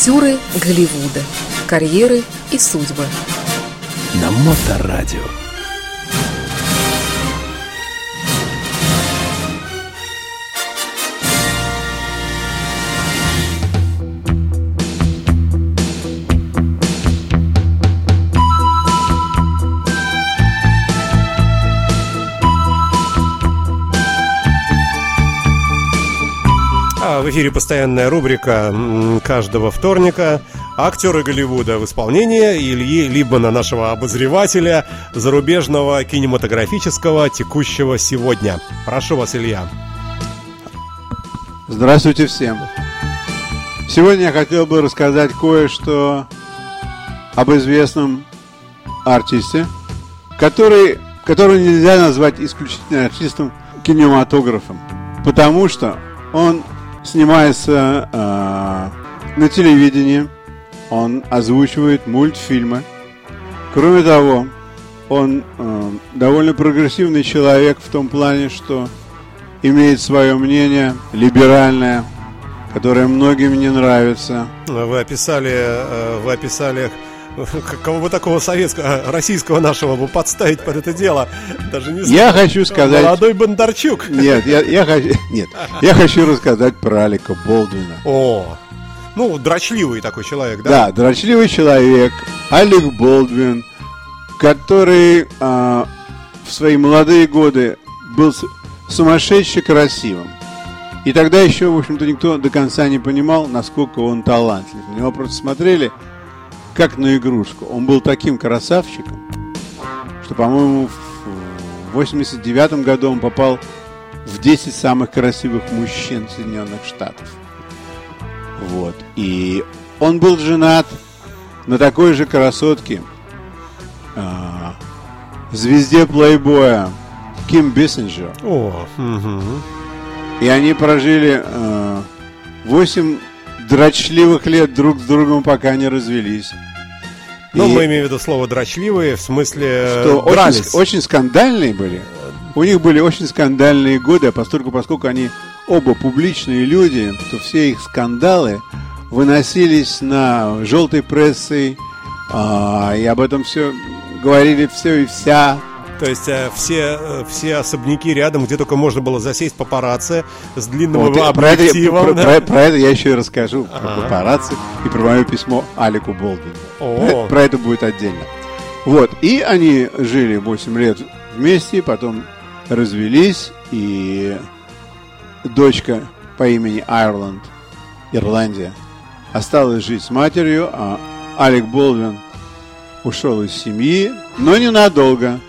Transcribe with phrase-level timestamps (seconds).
[0.00, 1.20] Актеры Голливуда.
[1.66, 3.04] Карьеры и судьбы.
[4.14, 5.20] На Моторадио.
[27.30, 28.74] В эфире постоянная рубрика
[29.22, 30.42] каждого вторника
[30.76, 38.58] «Актеры Голливуда» в исполнении Ильи Либмана, нашего обозревателя зарубежного кинематографического текущего сегодня.
[38.84, 39.68] Прошу вас, Илья.
[41.68, 42.58] Здравствуйте всем.
[43.88, 46.26] Сегодня я хотел бы рассказать кое-что
[47.36, 48.24] об известном
[49.04, 49.68] артисте,
[50.36, 53.52] который, которого нельзя назвать исключительно артистом
[53.84, 54.80] кинематографом,
[55.24, 55.96] потому что
[56.32, 56.64] он
[57.04, 60.28] снимается э, на телевидении,
[60.90, 62.82] он озвучивает мультфильмы.
[63.72, 64.46] Кроме того,
[65.08, 68.88] он э, довольно прогрессивный человек в том плане, что
[69.62, 72.04] имеет свое мнение либеральное,
[72.72, 74.46] которое многим не нравится.
[74.66, 76.90] Вы описали, э, вы описали
[77.82, 81.28] Кого бы такого советского, э, российского нашего бы подставить под это дело?
[81.70, 82.14] Даже не знаю.
[82.14, 83.04] Я хочу сказать...
[83.04, 84.08] Молодой Бондарчук.
[84.08, 85.48] Нет, я, я, хочу, нет,
[85.80, 87.96] я хочу рассказать про Алика Болдвина.
[88.04, 88.56] О,
[89.14, 90.70] ну, дрочливый такой человек, да?
[90.70, 92.12] Да, дрочливый человек,
[92.50, 93.64] Алик Болдвин,
[94.38, 95.86] который а,
[96.44, 97.78] в свои молодые годы
[98.16, 98.34] был
[98.88, 100.28] сумасшедше красивым.
[101.04, 104.82] И тогда еще, в общем-то, никто до конца не понимал, насколько он талантлив.
[104.90, 105.92] На него просто смотрели–
[106.80, 107.66] как на игрушку.
[107.66, 109.22] Он был таким красавчиком,
[110.24, 113.58] что, по-моему, в 89 году он попал
[114.24, 117.28] в 10 самых красивых мужчин Соединенных Штатов.
[118.70, 118.94] Вот.
[119.14, 119.62] И
[119.98, 120.86] он был женат
[121.66, 123.02] на такой же красотке,
[124.16, 124.74] а,
[125.52, 126.88] звезде плейбоя
[127.46, 128.32] Ким Биссенджер.
[128.42, 129.42] О, угу.
[130.40, 132.02] И они прожили а,
[132.64, 133.18] 8
[133.68, 136.54] дрочливых лет друг с другом, пока не развелись.
[137.52, 140.68] Ну, мы имеем в виду слово дрочливые, в смысле что дрались.
[140.68, 142.02] Очень, очень скандальные были.
[142.54, 145.30] У них были очень скандальные годы, а поскольку, поскольку они
[145.68, 148.60] оба публичные люди, то все их скандалы
[149.10, 151.76] выносились на желтой прессой,
[152.32, 153.72] а, и об этом все
[154.22, 155.58] говорили все и вся.
[156.00, 160.24] То есть э, все, э, все особняки рядом, где только можно было засесть папарацци
[160.56, 162.06] с длинным вот, объективом.
[162.06, 162.22] Про, да?
[162.22, 164.02] про, про, про это я еще и расскажу, про ага.
[164.02, 164.54] папарацци
[164.86, 166.54] и про мое письмо Алику Болдину.
[166.80, 167.26] О.
[167.28, 168.22] Про это будет отдельно.
[168.86, 170.98] Вот, и они жили 8 лет
[171.36, 172.24] вместе, потом
[172.70, 174.38] развелись, и
[175.44, 177.42] дочка по имени Айрланд,
[178.12, 178.72] Ирландия,
[179.34, 180.98] осталась жить с матерью, а
[181.36, 182.18] Алек Болдвин
[183.04, 185.40] ушел из семьи, но ненадолго.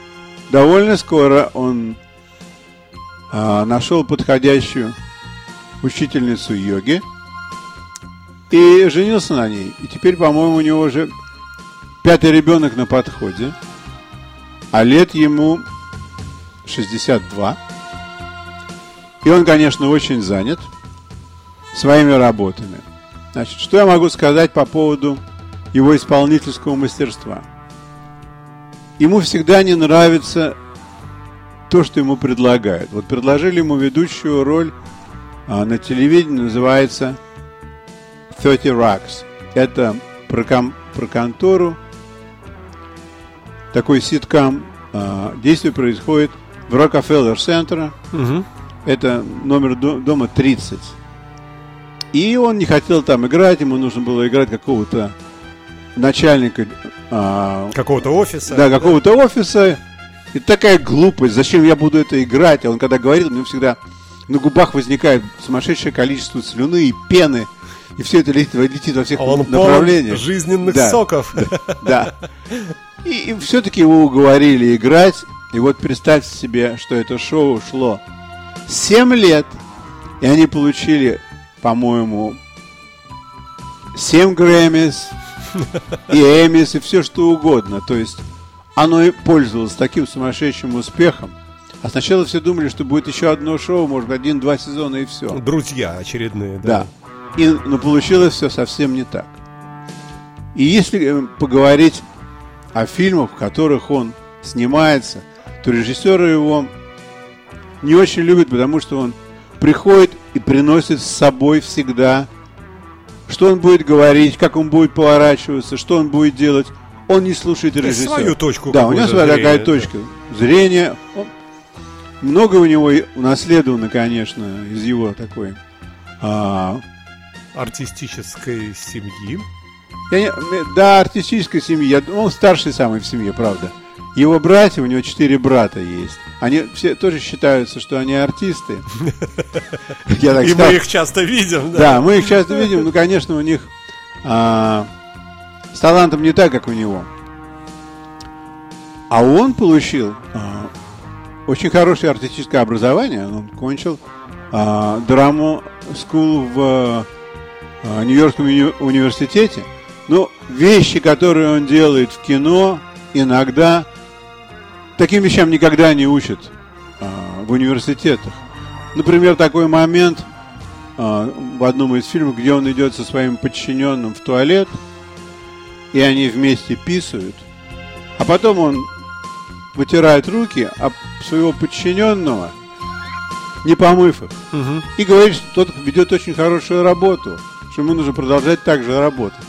[0.52, 1.96] Довольно скоро он
[3.32, 4.94] а, нашел подходящую
[5.82, 7.02] учительницу йоги
[8.52, 9.74] и женился на ней.
[9.82, 11.10] И теперь, по-моему, у него уже
[12.04, 13.54] пятый ребенок на подходе,
[14.72, 15.60] а лет ему
[16.66, 17.58] 62.
[19.24, 20.60] И он, конечно, очень занят
[21.76, 22.82] своими работами.
[23.32, 25.18] Значит, что я могу сказать по поводу
[25.74, 27.42] его исполнительского мастерства?
[29.02, 30.56] Ему всегда не нравится
[31.72, 32.92] то, что ему предлагают.
[32.92, 34.72] Вот предложили ему ведущую роль
[35.48, 37.18] а, на телевидении, называется
[38.44, 39.24] 30 Rocks.
[39.56, 39.96] Это
[40.28, 41.76] про, ком, про контору,
[43.74, 44.64] такой ситкам.
[44.94, 46.30] А, действие происходит
[46.70, 47.90] в Rockefeller Center.
[48.14, 48.46] Угу.
[48.86, 50.78] Это номер до, дома 30.
[52.14, 55.12] И он не хотел там играть, ему нужно было играть какого-то
[55.96, 56.68] начальника
[57.10, 58.56] а, какого-то офиса.
[58.56, 59.78] Да, какого-то офиса.
[60.34, 62.66] И такая глупость, зачем я буду это играть?
[62.66, 63.78] А он когда говорит, у него всегда
[64.28, 67.48] на губах возникает сумасшедшее количество слюны и пены.
[67.98, 70.18] И все это летит, летит во всех а он направлениях.
[70.18, 71.36] жизненных да, соков.
[71.36, 71.76] Да.
[71.84, 72.16] да.
[73.04, 75.16] И, и все-таки его уговорили играть.
[75.54, 78.00] И вот представьте себе, что это шоу шло
[78.70, 79.46] 7 лет.
[80.22, 81.20] И они получили,
[81.62, 82.36] по-моему,
[83.98, 85.10] 7 Грэммис,
[86.12, 87.82] и Эмис, и все что угодно.
[87.88, 88.18] То есть
[88.76, 91.32] оно и пользовалось таким сумасшедшим успехом.
[91.82, 95.30] А сначала все думали, что будет еще одно шоу, может один-два сезона и все.
[95.40, 96.86] Друзья очередные, да.
[97.36, 97.42] Да.
[97.42, 99.26] И, но получилось все совсем не так.
[100.56, 102.04] И если э, поговорить
[102.74, 105.22] о фильмах, в которых он снимается,
[105.64, 106.66] то режиссеры его
[107.82, 109.14] не очень любят, потому что он
[109.60, 112.28] приходит и приносит с собой всегда
[113.32, 116.68] что он будет говорить, как он будет поворачиваться, что он будет делать.
[117.08, 118.16] Он не слушает режиссера.
[118.16, 118.72] Свою точку.
[118.72, 119.98] Да, у него своя такая точка
[120.38, 120.96] зрения.
[121.16, 121.28] Он,
[122.22, 125.56] много у него унаследовано, конечно, из его такой
[126.22, 126.80] а,
[127.56, 129.40] артистической семьи.
[130.12, 130.32] Я не,
[130.76, 132.02] да, артистической семьи.
[132.14, 133.72] Он старший самый в семье, правда.
[134.16, 136.18] Его братья, у него четыре брата есть.
[136.42, 138.80] Они все тоже считаются, что они артисты.
[140.22, 141.72] И мы их часто видим.
[141.72, 142.84] Да, мы их часто видим.
[142.84, 143.62] Ну, конечно, у них
[144.26, 144.86] а,
[145.74, 147.06] с талантом не так, как у него.
[149.10, 150.70] А он получил а,
[151.48, 153.28] очень хорошее артистическое образование.
[153.28, 153.98] Он кончил
[154.52, 155.64] а, драму
[155.96, 157.06] скул в
[157.84, 159.64] Нью-Йоркском университете.
[160.10, 162.80] Но вещи, которые он делает в кино,
[163.14, 163.86] иногда
[165.02, 166.38] таким вещам никогда не учат
[167.00, 168.32] а, в университетах.
[168.96, 170.24] Например, такой момент
[170.96, 171.28] а,
[171.58, 174.68] в одном из фильмов, где он идет со своим подчиненным в туалет,
[175.94, 177.34] и они вместе писают,
[178.20, 178.78] а потом он
[179.74, 180.94] вытирает руки об
[181.28, 182.52] своего подчиненного,
[183.66, 184.84] не помыв их, угу.
[185.00, 187.40] и говорит, что тот ведет очень хорошую работу,
[187.72, 189.40] что ему нужно продолжать так же работать.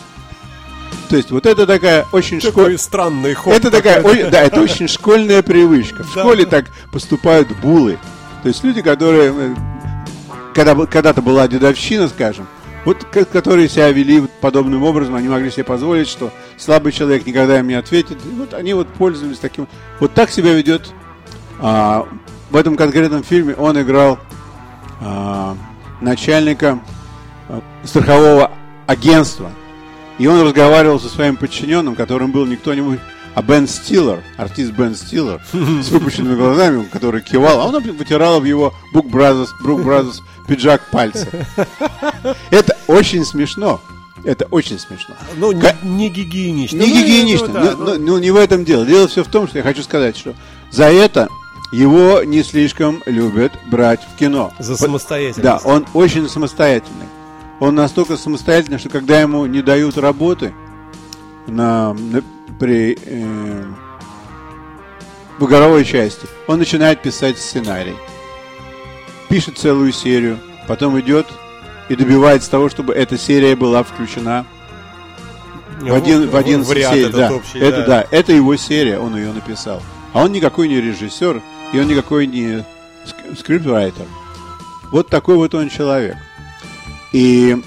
[1.12, 2.78] То есть вот это такая очень школьная...
[2.78, 3.52] странный ход.
[3.52, 6.04] Это такая, ой, да, это очень школьная привычка.
[6.04, 7.98] В школе так поступают булы.
[8.42, 9.30] То есть люди, которые...
[9.36, 9.54] Э,
[10.54, 12.46] когда, когда-то была дедовщина, скажем,
[12.86, 17.68] вот которые себя вели подобным образом, они могли себе позволить, что слабый человек никогда им
[17.68, 18.16] не ответит.
[18.24, 19.68] И вот они вот пользовались таким...
[20.00, 20.94] Вот так себя ведет...
[21.60, 22.08] А,
[22.48, 24.18] в этом конкретном фильме он играл
[25.02, 25.58] а,
[26.00, 26.80] начальника
[27.50, 28.50] а, страхового
[28.86, 29.50] агентства–
[30.22, 33.00] и он разговаривал со своим подчиненным, которым был не кто-нибудь,
[33.34, 38.44] а Бен Стиллер, артист Бен Стиллер, с выпущенными глазами, который кивал, а он вытирал в
[38.44, 41.26] его Book Brothers, Brook Brothers пиджак пальцы.
[42.50, 43.80] Это очень смешно.
[44.22, 45.16] Это очень смешно.
[45.36, 46.76] Ну, не, не гигиенично.
[46.76, 47.48] Не ну, гигиенично.
[47.48, 48.86] Ну, да, ну, ну, не в этом дело.
[48.86, 50.34] Дело все в том, что я хочу сказать, что
[50.70, 51.26] за это
[51.72, 54.52] его не слишком любят брать в кино.
[54.60, 55.42] За самостоятельность.
[55.42, 57.08] Да, он очень самостоятельный
[57.62, 60.52] он настолько самостоятельный, что когда ему не дают работы
[61.46, 62.20] на, на
[62.58, 63.64] при э,
[65.38, 67.94] в игровой части, он начинает писать сценарий,
[69.28, 71.28] пишет целую серию, потом идет
[71.88, 74.44] и добивается того, чтобы эта серия была включена
[75.80, 77.12] в один в один серий.
[77.12, 77.86] Да, общий, это да.
[77.86, 79.80] да, это его серия, он ее написал.
[80.12, 81.40] А он никакой не режиссер,
[81.72, 82.64] и он никакой не
[83.38, 84.06] скриптврайтер.
[84.90, 86.16] Вот такой вот он человек.
[87.12, 87.62] И,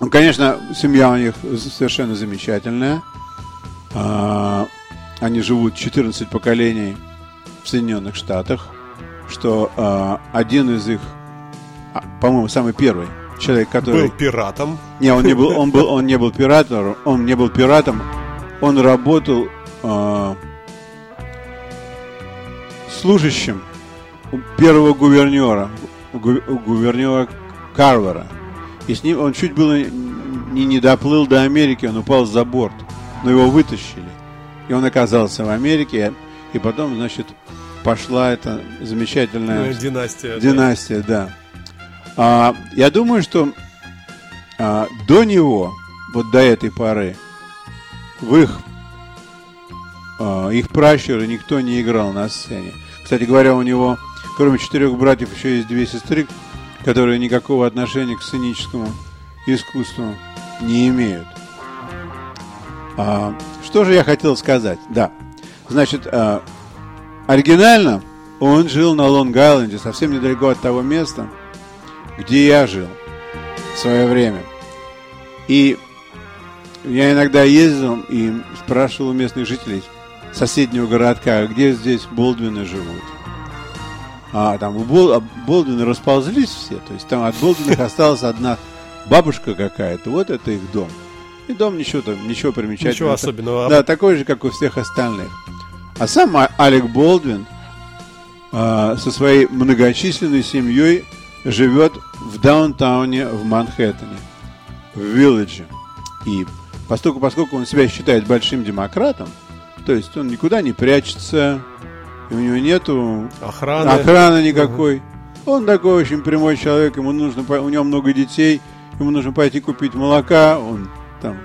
[0.00, 3.02] ну, конечно, семья у них совершенно замечательная.
[3.94, 4.66] А,
[5.20, 6.96] они живут 14 поколений
[7.62, 8.68] в Соединенных Штатах,
[9.28, 11.00] что а, один из их,
[11.94, 13.06] а, по-моему, самый первый
[13.38, 14.78] человек, который был пиратом.
[15.00, 18.02] Не, он не был, он был, он не был пиратом, он не был пиратом,
[18.60, 19.48] он работал
[22.90, 23.62] служащим
[24.58, 25.70] первого гувернера,
[26.12, 27.28] гувернера
[27.78, 28.26] Карвера.
[28.88, 32.74] И с ним он чуть было не, не доплыл до Америки, он упал за борт.
[33.22, 34.08] Но его вытащили.
[34.68, 36.12] И он оказался в Америке.
[36.52, 37.28] И потом, значит,
[37.84, 40.40] пошла эта замечательная ну, династия.
[40.40, 41.26] Династия, да.
[41.26, 41.32] да.
[42.16, 43.52] А, я думаю, что
[44.58, 45.72] а, до него,
[46.12, 47.16] вот до этой поры,
[48.20, 48.58] в их,
[50.18, 52.72] а, их пращуры никто не играл на сцене.
[53.04, 53.98] Кстати говоря, у него,
[54.36, 56.26] кроме четырех братьев, еще есть две сестры,
[56.88, 58.90] которые никакого отношения к сценическому
[59.46, 60.14] искусству
[60.62, 61.26] не имеют.
[62.96, 64.78] А, что же я хотел сказать?
[64.88, 65.12] Да,
[65.68, 66.42] значит, а,
[67.26, 68.00] оригинально
[68.40, 71.28] он жил на Лонг-Айленде, совсем недалеко от того места,
[72.16, 72.88] где я жил
[73.74, 74.40] в свое время.
[75.46, 75.76] И
[76.84, 78.32] я иногда ездил и
[78.64, 79.82] спрашивал у местных жителей
[80.32, 83.02] соседнего городка, где здесь Болдвины живут
[84.32, 88.58] а там у Бол, Болдвина расползлись все, то есть там от Болдвинах осталась одна
[89.06, 90.88] бабушка какая-то, вот это их дом.
[91.48, 92.92] И дом ничего там, ничего примечательного.
[92.92, 93.68] Ничего особенного.
[93.70, 95.28] Да, такой же, как у всех остальных.
[95.98, 97.46] А сам а, Алек Болдвин
[98.52, 101.04] а, со своей многочисленной семьей
[101.44, 104.18] живет в даунтауне в Манхэттене,
[104.94, 105.66] в Вилледже.
[106.26, 106.46] И
[106.86, 109.28] поскольку, поскольку он себя считает большим демократом,
[109.86, 111.62] то есть он никуда не прячется,
[112.30, 114.96] у него нету охраны, охраны никакой.
[114.96, 115.52] Угу.
[115.52, 118.60] Он такой очень прямой человек, ему нужно, у него много детей,
[118.98, 120.90] ему нужно пойти купить молока, он
[121.22, 121.38] там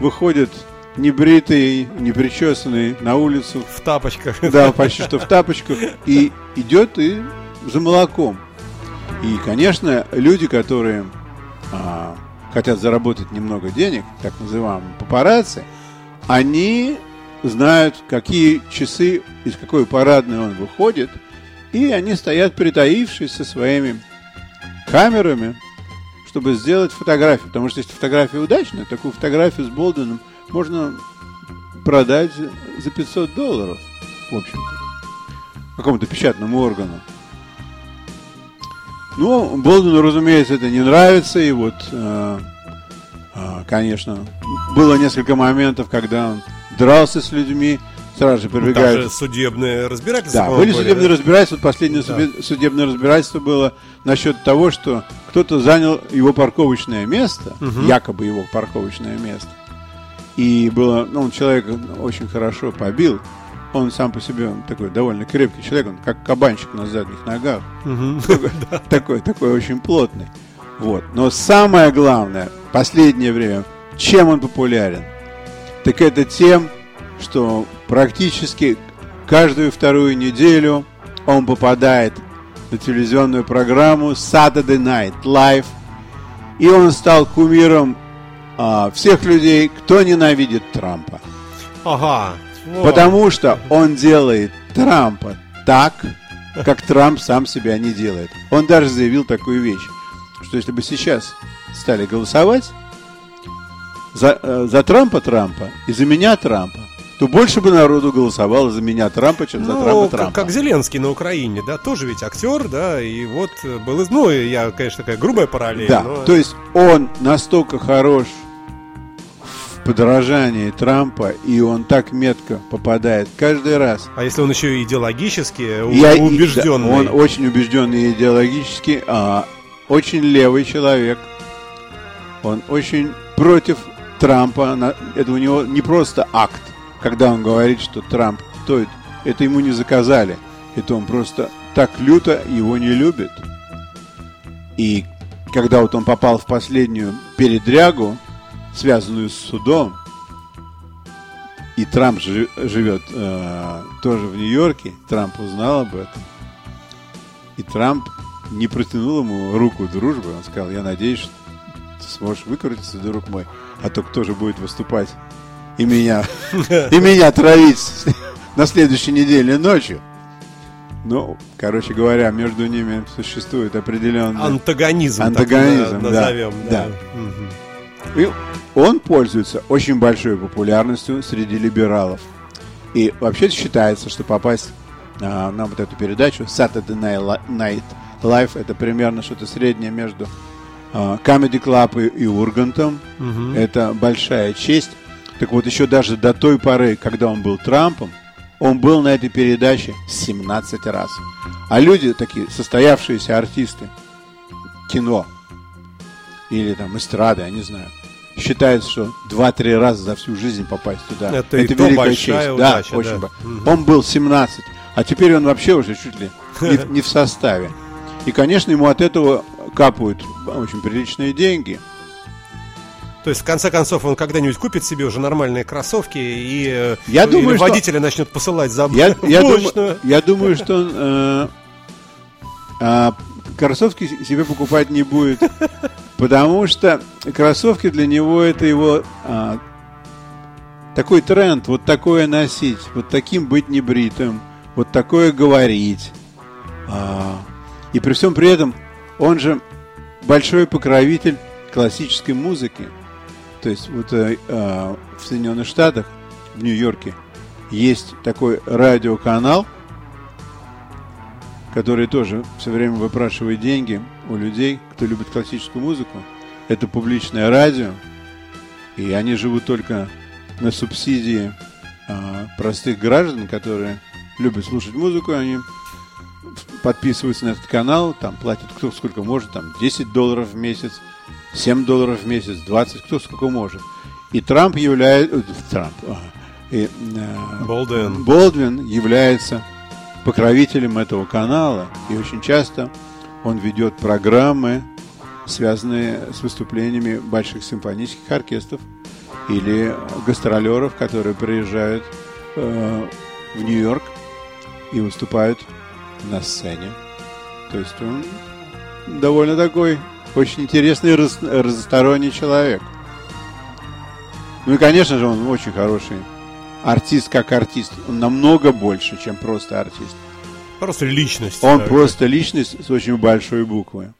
[0.00, 0.50] выходит
[0.96, 3.62] небритый, непричесанный на улицу.
[3.68, 4.36] В тапочках.
[4.50, 5.78] Да, почти что в тапочках.
[6.06, 7.22] И идет и
[7.70, 8.38] за молоком.
[9.22, 11.04] И, конечно, люди, которые
[11.72, 12.16] а,
[12.52, 15.64] хотят заработать немного денег, так называемые папарацци,
[16.26, 16.98] они
[17.48, 21.10] знают, какие часы, из какой парадной он выходит,
[21.72, 24.00] и они стоят притаившись со своими
[24.90, 25.56] камерами,
[26.28, 27.48] чтобы сделать фотографию.
[27.48, 30.20] Потому что если фотография удачная, такую фотографию с Болденом
[30.50, 30.94] можно
[31.84, 33.78] продать за 500 долларов,
[34.30, 37.00] в общем-то, какому-то печатному органу.
[39.16, 42.38] Ну, Болдену, разумеется, это не нравится, и вот, э,
[43.34, 44.18] э, конечно,
[44.74, 46.42] было несколько моментов, когда он
[46.78, 47.78] дрался с людьми,
[48.16, 48.96] сразу же прибегают.
[48.96, 50.46] Даже судебное разбирательство.
[50.46, 51.56] Да, были судебные разбирательства.
[51.56, 52.42] Последнее да.
[52.42, 53.72] судебное разбирательство было
[54.04, 57.82] насчет того, что кто-то занял его парковочное место, угу.
[57.86, 59.48] якобы его парковочное место.
[60.36, 61.66] И было, ну, он человек
[61.98, 63.20] очень хорошо побил.
[63.72, 67.60] Он сам по себе он такой довольно крепкий человек, он как кабанчик на задних ногах.
[68.88, 70.28] Такой, такой очень плотный.
[70.78, 71.02] Вот.
[71.12, 73.64] Но самое главное, последнее время,
[73.96, 75.02] чем он популярен?
[75.84, 76.70] Так это тем,
[77.20, 78.78] что практически
[79.26, 80.84] каждую вторую неделю
[81.26, 82.14] он попадает
[82.70, 85.66] на телевизионную программу Saturday Night Live.
[86.58, 87.96] И он стал кумиром
[88.56, 91.20] а, всех людей, кто ненавидит Трампа.
[91.84, 92.32] Ага.
[92.66, 92.84] Вот.
[92.84, 95.36] Потому что он делает Трампа
[95.66, 95.94] так,
[96.64, 98.30] как Трамп сам себя не делает.
[98.50, 99.86] Он даже заявил такую вещь,
[100.42, 101.34] что если бы сейчас
[101.74, 102.70] стали голосовать
[104.14, 106.78] за, э, за Трампа Трампа и за меня Трампа,
[107.18, 110.32] то больше бы народу голосовало за меня Трампа, чем за ну, Трампа Трампа.
[110.32, 113.50] Как, как Зеленский на Украине, да, тоже ведь актер, да, и вот
[113.86, 115.88] был, ну, я, конечно, такая грубая параллель.
[115.88, 116.24] Да, но...
[116.24, 118.26] то есть он настолько хорош
[119.42, 124.08] в подражании Трампа, и он так метко попадает каждый раз.
[124.16, 126.88] А если он еще и идеологически я, убежденный?
[126.88, 129.46] Да, он очень убежденный идеологически, а,
[129.88, 131.18] очень левый человек.
[132.42, 133.78] Он очень против
[134.18, 134.94] Трампа.
[135.14, 136.62] Это у него не просто акт,
[137.00, 138.88] когда он говорит, что Трамп стоит,
[139.24, 140.38] это ему не заказали.
[140.76, 143.30] Это он просто так люто его не любит.
[144.76, 145.04] И
[145.52, 148.16] когда вот он попал в последнюю передрягу,
[148.74, 149.94] связанную с судом,
[151.76, 156.22] и Трамп живет э, тоже в Нью-Йорке, Трамп узнал об этом,
[157.56, 158.08] и Трамп
[158.50, 161.30] не протянул ему руку дружбы, он сказал, я надеюсь, что
[162.00, 163.46] ты сможешь выкрутиться, друг мой,
[163.82, 165.08] а то кто же будет выступать
[165.78, 168.04] и меня, и меня травить
[168.56, 170.00] на следующей неделе ночью.
[171.04, 176.86] Ну, короче говоря, между ними существует определенный антагонизм, антагонизм, да, назовем, да.
[176.86, 178.20] да.
[178.20, 178.30] И
[178.74, 182.20] он пользуется очень большой популярностью среди либералов.
[182.94, 184.70] И вообще считается, что попасть
[185.20, 187.82] а, на вот эту передачу Saturday Night
[188.22, 190.26] Live это примерно что-то среднее между
[190.94, 193.00] Comedy Club и, и Ургантом.
[193.18, 193.54] Угу.
[193.56, 194.90] Это большая честь.
[195.40, 198.10] Так вот, еще даже до той поры, когда он был Трампом,
[198.60, 201.10] он был на этой передаче 17 раз.
[201.68, 203.90] А люди, такие состоявшиеся артисты
[204.90, 205.26] кино
[206.50, 207.88] или там эстрады, я не знаю,
[208.38, 211.30] считают, что 2-3 раза за всю жизнь попасть туда.
[211.30, 212.50] Это, это великая честь.
[212.50, 213.26] Удача, да, очень да.
[213.26, 213.70] Угу.
[213.70, 214.60] Он был 17,
[214.94, 217.70] а теперь он вообще уже чуть ли не, не в составе.
[218.26, 219.44] И, конечно, ему от этого
[219.74, 221.80] капают очень приличные деньги–
[223.24, 227.26] то есть, в конце концов, он когда-нибудь купит себе уже нормальные кроссовки и э, я
[227.26, 228.02] думаю, водителя что...
[228.02, 231.48] начнет посылать за я, я, думаю, я думаю, что он э,
[232.82, 233.12] э,
[233.56, 235.40] кроссовки себе покупать не будет,
[236.18, 237.00] потому что
[237.34, 239.58] кроссовки для него это его э,
[240.94, 244.42] такой тренд, вот такое носить, вот таким быть небритым,
[244.76, 246.12] вот такое говорить.
[246.88, 247.36] Э,
[247.94, 248.74] и при всем при этом
[249.18, 249.60] он же
[250.22, 251.36] большой покровитель
[251.72, 252.88] классической музыки.
[253.62, 256.06] То есть вот э, э, в Соединенных Штатах,
[256.54, 257.14] в Нью-Йорке,
[257.70, 259.66] есть такой радиоканал,
[261.72, 266.22] который тоже все время выпрашивает деньги у людей, кто любит классическую музыку.
[266.68, 267.90] Это публичное радио,
[268.96, 270.08] и они живут только
[270.60, 271.52] на субсидии
[272.08, 273.98] э, простых граждан, которые
[274.38, 275.58] любят слушать музыку, они
[276.82, 281.00] подписываются на этот канал, там платят кто сколько может, там 10 долларов в месяц,
[281.54, 283.80] 7 долларов в месяц, 20, кто сколько может.
[284.32, 285.36] И Трамп является...
[285.36, 286.18] Э, Трамп, ага,
[286.70, 288.24] и, э, Болдвин.
[288.24, 289.62] Болдвин является
[290.24, 291.86] покровителем этого канала.
[292.10, 292.90] И очень часто
[293.44, 294.82] он ведет программы,
[295.46, 298.80] связанные с выступлениями больших симфонических оркестров
[299.48, 299.94] или
[300.26, 302.02] гастролеров, которые приезжают
[302.56, 303.08] э,
[303.54, 304.02] в Нью-Йорк
[304.92, 305.58] и выступают
[306.30, 306.90] на сцене.
[307.70, 308.24] То есть он
[309.20, 309.98] довольно такой
[310.34, 312.82] очень интересный раз, разносторонний человек.
[314.66, 316.16] Ну и, конечно же, он очень хороший
[316.82, 317.92] артист как артист.
[318.08, 320.16] Он намного больше, чем просто артист.
[320.80, 321.62] Просто личность.
[321.62, 324.12] Он да, просто личность с очень большой буквы.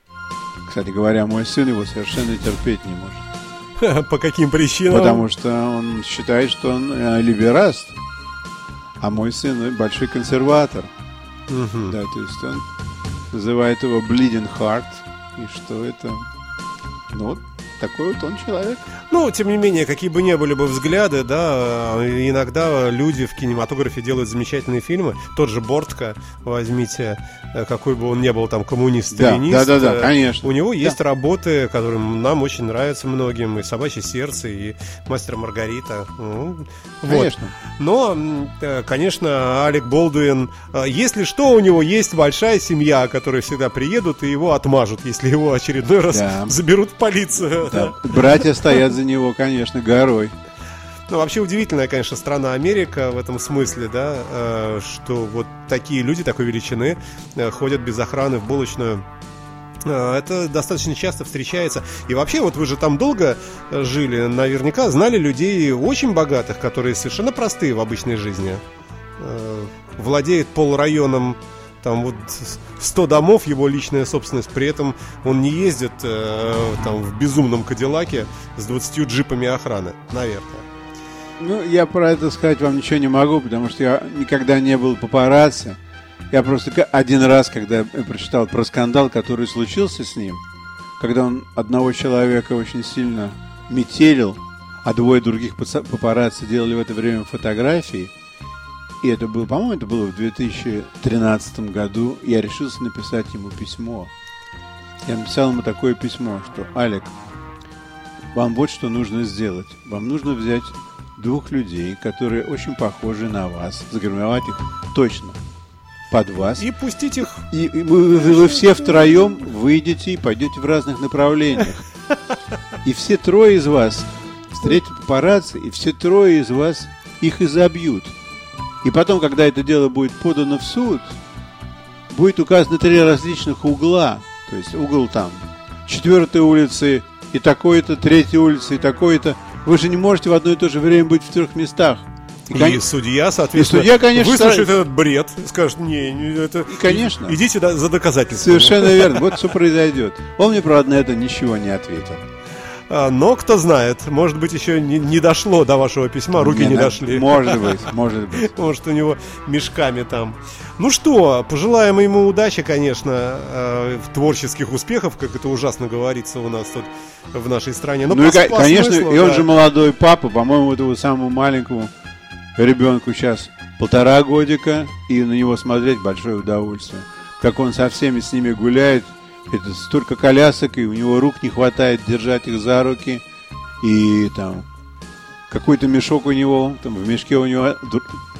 [0.68, 4.08] Кстати говоря, мой сын его совершенно терпеть не может.
[4.11, 4.99] По каким причинам?
[4.99, 7.87] Потому что он считает, что он э, либераст.
[9.00, 10.84] А мой сын большой консерватор.
[11.48, 11.90] Угу.
[11.92, 12.60] Да, то есть он
[13.32, 14.84] называет его Bleeding Heart.
[15.38, 16.10] И что это?
[17.12, 17.38] Ну вот
[17.80, 18.78] такой вот он человек.
[19.14, 24.02] Ну, тем не менее, какие бы ни были бы взгляды, да, иногда люди в кинематографе
[24.02, 25.14] делают замечательные фильмы.
[25.37, 27.16] Тот же Бортко, возьмите,
[27.54, 30.49] э, какой бы он ни был там коммунист да, Да, да, да, конечно.
[30.49, 31.04] У него есть да.
[31.04, 34.75] работы, которые нам очень нравятся многим, и «Собачье сердце», и
[35.06, 36.06] «Мастер Маргарита».
[36.18, 36.66] Ну,
[37.00, 37.44] конечно.
[37.78, 37.78] Вот.
[37.78, 38.16] Но,
[38.62, 44.25] э, конечно, Алек Болдуин, э, если что, у него есть большая семья, которые всегда приедут
[44.25, 46.47] и его отмажут, если его очередной раз да.
[46.49, 47.71] заберут в полицию.
[47.73, 47.92] Да.
[48.02, 50.30] Братья стоят за него, конечно, горой.
[51.11, 56.25] Ну, вообще удивительная, конечно, страна Америка в этом смысле, да, э, что вот такие люди
[56.25, 56.96] такой величины
[57.37, 59.04] э, ходят без охраны в булочную.
[59.84, 61.84] Э, это достаточно часто встречается.
[62.08, 63.37] И вообще, вот вы же там долго
[63.70, 68.56] жили, наверняка знали людей очень богатых, которые совершенно простые в обычной жизни.
[69.99, 71.37] Владеет полрайоном
[71.84, 72.14] там вот
[72.80, 78.26] 100 домов его личная собственность, при этом он не ездит э, там в безумном Кадиллаке
[78.56, 80.64] с 20 джипами охраны, наверное.
[81.40, 84.96] Ну, я про это сказать вам ничего не могу, потому что я никогда не был
[84.96, 85.76] папарацци.
[86.32, 90.36] Я просто один раз, когда прочитал про скандал, который случился с ним,
[91.02, 93.30] когда он одного человека очень сильно
[93.68, 94.38] метелил,
[94.84, 98.10] а двое других папарацци делали в это время фотографии–
[99.04, 102.16] и это было, по-моему, это было в 2013 году.
[102.23, 104.08] Я решился написать ему письмо.
[105.06, 107.04] Я написал ему такое письмо, что «Алек,
[108.34, 109.66] вам вот что нужно сделать.
[109.85, 110.62] Вам нужно взять
[111.18, 114.59] двух людей, которые очень похожи на вас, загримовать их
[114.94, 115.28] точно
[116.11, 116.62] под вас.
[116.62, 117.28] И пустить их.
[117.52, 121.76] И, и вы, вы, вы все втроем выйдете и пойдете в разных направлениях.
[122.87, 124.02] И все трое из вас
[124.50, 126.87] встретят папарацци, и все трое из вас
[127.20, 128.05] их изобьют.
[128.85, 131.01] И потом, когда это дело будет подано в суд,
[132.16, 134.20] будет указано три различных угла.
[134.51, 135.31] То есть угол там
[135.87, 139.37] четвертой улицы и такой-то, третьей улицы и такой-то.
[139.66, 141.99] Вы же не можете в одно и то же время быть в трех местах.
[142.49, 146.61] И, и судья, соответственно, и судья, конечно, выслушает этот бред, скажет, не, не это...
[146.61, 147.27] И, конечно.
[147.31, 148.59] Идите за доказательствами.
[148.59, 149.20] Совершенно верно.
[149.20, 150.12] Вот что произойдет.
[150.37, 152.14] Он мне, правда, на это ничего не ответил.
[152.96, 156.68] А, но кто знает, может быть, еще не, не дошло до вашего письма, руки не,
[156.68, 157.18] не дошли.
[157.18, 158.57] Может быть, может быть.
[158.57, 159.16] Может, у него
[159.48, 160.33] мешками там.
[160.78, 166.48] Ну что, пожелаем ему удачи, конечно, э, в творческих успехов, как это ужасно говорится у
[166.48, 166.85] нас тут
[167.33, 168.07] в нашей стране.
[168.07, 169.35] Но ну, по, и, по конечно, смыслу, и он да.
[169.35, 171.88] же молодой папа, по-моему, этому самому маленькому
[172.57, 177.02] ребенку сейчас полтора годика, и на него смотреть большое удовольствие.
[177.42, 179.02] Как он со всеми с ними гуляет,
[179.52, 183.20] это столько колясок, и у него рук не хватает держать их за руки.
[183.83, 184.64] И там
[185.50, 187.76] какой-то мешок у него, там в мешке у него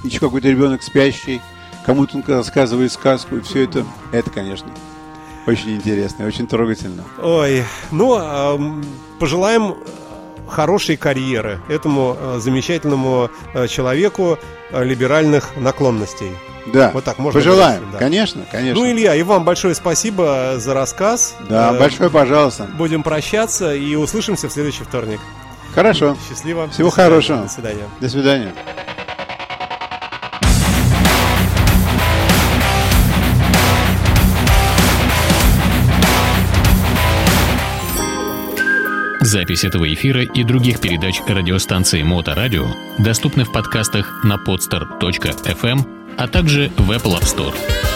[0.03, 1.41] еще какой-то ребенок спящий,
[1.87, 4.69] кому-то он рассказывает сказку, и все это, это, конечно,
[5.47, 7.05] очень интересно, очень трогательно.
[7.23, 8.83] Ой, ну, э,
[9.19, 9.77] пожелаем
[10.49, 14.39] хорошей карьеры этому э, замечательному э, человеку
[14.71, 16.31] э, либеральных наклонностей.
[16.73, 16.91] Да.
[16.95, 17.41] Вот так можно.
[17.41, 17.81] Пожелаем.
[17.81, 17.99] Говорить, да.
[17.99, 18.81] Конечно, конечно.
[18.81, 21.37] Ну, Илья, и вам большое спасибо за рассказ.
[21.49, 22.69] Да, э, большое пожалуйста.
[22.77, 25.21] Будем прощаться и услышимся в следующий вторник.
[25.75, 26.17] Хорошо.
[26.29, 26.69] Счастливо.
[26.69, 27.43] Всего До хорошего.
[27.43, 27.89] До свидания.
[28.01, 28.55] До свидания.
[39.35, 42.69] Запись этого эфира и других передач радиостанции Моторадио
[43.01, 47.94] доступны в подкастах на podster.fm а также в Apple App Store.